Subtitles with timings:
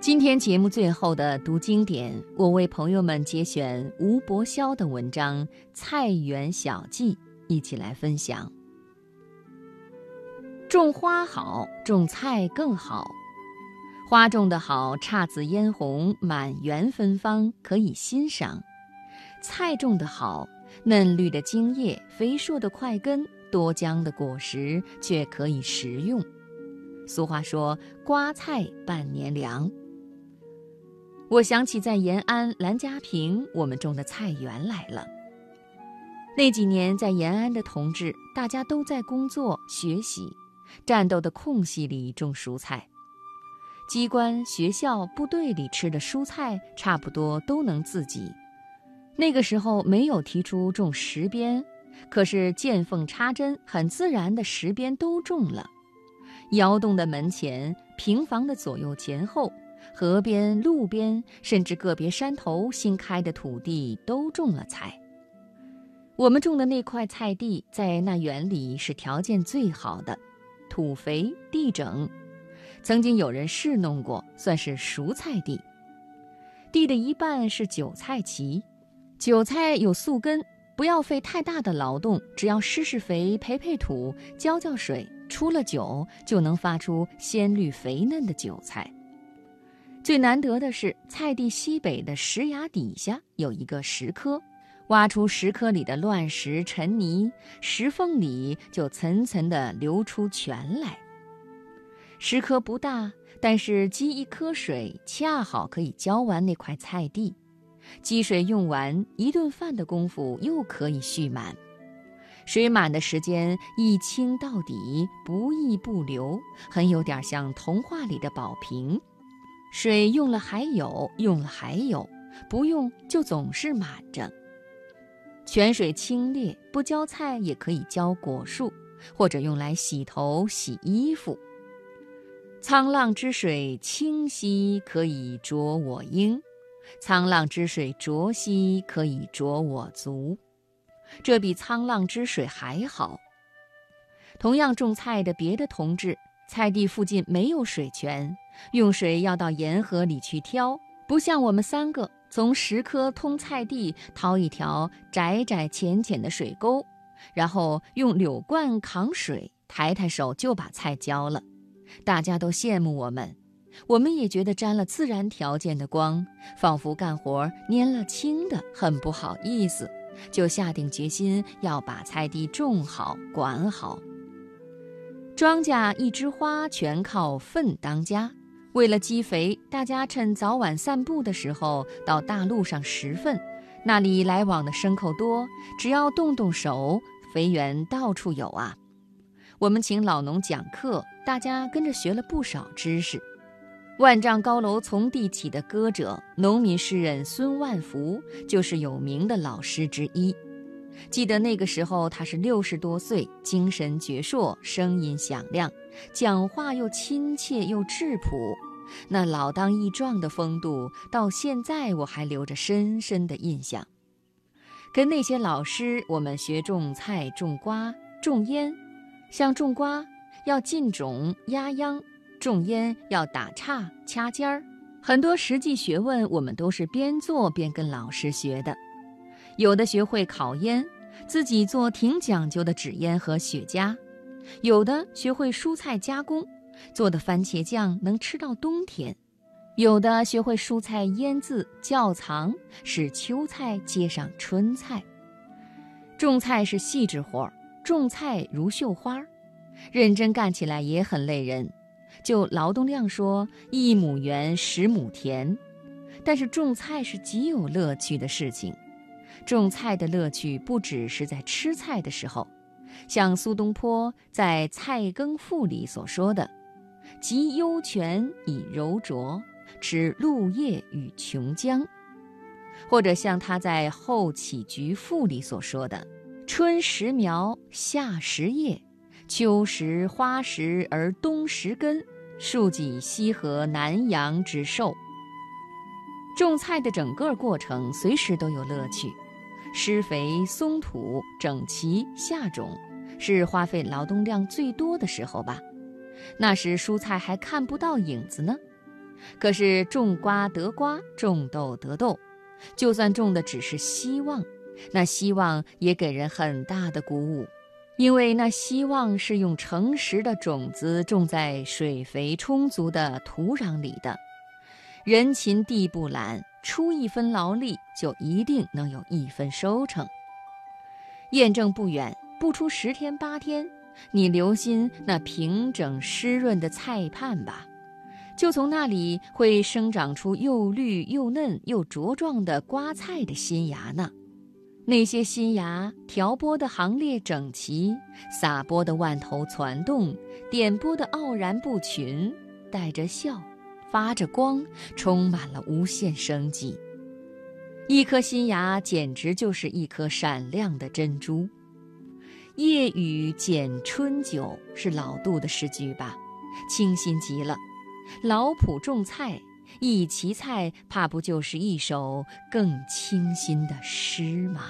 [0.00, 7.14] 今天节目最后的读经典，我为朋友们节选吴伯霄的文章《菜园小记》，
[7.48, 8.50] 一起来分享。
[10.68, 13.10] 种花好，种菜更好。
[14.08, 18.60] 花种得好，姹紫嫣红，满园芬芳，可以欣赏；
[19.42, 20.46] 菜种得好，
[20.84, 26.24] 嫩绿的茎叶，肥硕的块根，多浆的果实，却可以食用。
[27.08, 29.68] 俗话说：“瓜菜半年粮。”
[31.30, 35.06] 我想起在延安兰家坪，我们种的菜园来了。
[36.38, 40.34] 那几年在延安的同志，大家都在工作学习，
[40.86, 42.88] 战斗的空隙里种蔬菜。
[43.90, 48.32] 机关、学校、部队里吃的蔬菜，差不多都能自给。
[49.16, 51.62] 那个时候没有提出种石边，
[52.08, 55.66] 可是见缝插针，很自然的石边都种了。
[56.52, 59.52] 窑洞的门前，平房的左右前后。
[60.00, 64.96] 河边、路边，甚至个别山头新开的土地都种了菜。
[66.14, 70.16] 我们种的那块菜地，在那园里是条件最好的，
[70.70, 72.08] 土肥地整。
[72.80, 75.60] 曾经有人试弄过，算是熟菜地。
[76.70, 78.62] 地的一半是韭菜畦，
[79.18, 80.40] 韭菜有宿根，
[80.76, 88.88] 不要费太大的劳动，只要施施肥、培培土、浇浇水，出了韭就能发出鲜绿肥嫩的韭菜。
[90.02, 94.40] 最难得的是，菜地西北的石崖底下有一个石坑，
[94.88, 100.98] 挖出石坑里的乱石尘泥，石缝里就层层地流出泉来。
[102.18, 107.34] 石坑不大，但是积一颗水，恰好可以浇完那块菜地。
[108.00, 111.54] 积水用完，一顿饭的功夫又可以蓄满。
[112.46, 116.40] 水满的时间一清到底，不溢不流，
[116.70, 118.98] 很有点像童话里的宝瓶。
[119.70, 122.08] 水用了还有，用了还有，
[122.48, 124.32] 不用就总是满着。
[125.44, 128.72] 泉水清冽，不浇菜也可以浇果树，
[129.14, 131.38] 或者用来洗头、洗衣服。
[132.60, 136.40] 沧浪之水清兮，可以濯我缨；
[137.00, 140.36] 沧浪之水浊兮，可以濯我足。
[141.22, 143.18] 这比沧浪之水还好。
[144.38, 146.16] 同样种菜的别的同志。
[146.50, 148.34] 菜地附近没有水泉，
[148.72, 156.84] 用水要到沿河里去挑，不像我们三个从石棵通菜地掏一条窄窄浅浅的水沟，
[157.34, 161.42] 然后用柳罐扛水，抬抬手就把菜浇了。
[162.04, 163.34] 大家都羡慕我们，
[163.86, 166.26] 我们也觉得沾了自然条件的光，
[166.58, 169.90] 仿佛干活拈了青的，很不好意思，
[170.30, 173.98] 就下定决心要把菜地种好、管好。
[175.34, 178.32] 庄稼一枝花，全靠粪当家。
[178.74, 183.40] 为了积肥，大家趁早晚散步的时候到大路上拾粪。
[183.84, 185.46] 那里来往的牲口多，
[185.78, 187.00] 只要动动手，
[187.32, 188.76] 肥源到处有啊。
[189.58, 193.20] 我们请老农讲课，大家跟着学了不少知识。
[193.98, 200.34] 万丈高楼从地起的歌者，农民诗人孙万福就是有名的老师之一。
[201.10, 205.70] 记得那个时候，他是六十多岁，精神矍铄，声音响亮，
[206.12, 208.56] 讲话又亲切又质朴，
[209.08, 213.86] 那老当益壮的风度，到现在我还留着深深的印象。
[214.92, 218.74] 跟那些老师，我们学种菜、种瓜、种烟，
[219.30, 220.04] 像种瓜
[220.46, 222.02] 要进种、压秧，
[222.40, 224.62] 种烟要打岔、掐尖儿，
[225.02, 228.74] 很多实际学问，我们都是边做边跟老师学的。
[229.58, 230.86] 有的学会烤烟，
[231.26, 233.92] 自己做挺讲究的纸烟和雪茄；
[234.62, 236.46] 有的学会蔬菜加工，
[236.94, 239.12] 做的番茄酱能吃到冬天；
[239.74, 242.54] 有的学会蔬菜腌渍窖藏，
[242.84, 245.02] 使秋菜接上春菜。
[246.16, 247.52] 种菜是细致活儿，
[247.82, 249.20] 种菜如绣花，
[249.90, 251.68] 认真干起来也很累人。
[252.22, 255.58] 就劳动量说，一亩园十亩田，
[256.22, 258.72] 但是种菜是极有乐趣的事情。
[259.46, 262.46] 种菜的乐趣不只是在吃菜的时候，
[263.06, 266.50] 像苏东坡在《菜羹赋》里所说的
[267.20, 269.42] “集幽泉以柔浊，
[269.80, 271.86] 持露叶与琼浆”，
[272.88, 276.06] 或者像他在《后起菊赋》里所说的
[276.46, 278.82] “春食苗，夏食叶，
[279.26, 282.04] 秋食花时而冬食根，
[282.38, 284.94] 庶几西河南阳之寿”。
[286.36, 289.12] 种菜的整个过程，随时都有乐趣。
[289.80, 292.76] 施肥、松土、整齐、下种，
[293.16, 295.60] 是花费劳动量最多的时候吧？
[296.36, 298.56] 那时蔬菜还看不到影子呢。
[299.38, 302.18] 可是种瓜得瓜，种豆得豆，
[302.74, 304.44] 就算种的只是希望，
[304.90, 307.46] 那希望也给人很大的鼓舞，
[307.98, 314.16] 因为那希望是用诚实的种子种在水肥充足的土壤里的。
[315.04, 320.06] 人勤地不懒，出一分劳力就一定能有一分收成。
[321.32, 323.68] 验证不远，不出十天八天，
[324.10, 327.66] 你留心那平整湿润的菜畔吧。
[328.36, 334.10] 就从那里会生长出又绿又嫩又茁壮的瓜菜的新芽呢。
[334.86, 337.94] 那些新芽调拨的行列整齐，
[338.40, 340.16] 撒播的万头攒动，
[340.50, 342.32] 点播的傲然不群，
[342.70, 343.42] 带着笑，
[343.90, 344.64] 发着光，
[344.96, 346.78] 充满了无限生机。
[347.88, 351.48] 一颗新芽简直就是一颗闪亮的珍珠。
[352.56, 356.16] 夜雨剪春酒是老杜的诗句吧？
[356.68, 357.56] 清新极了。
[358.22, 359.40] 老圃种菜，
[359.80, 364.62] 一畦菜，怕不就是一首更清新的诗吗？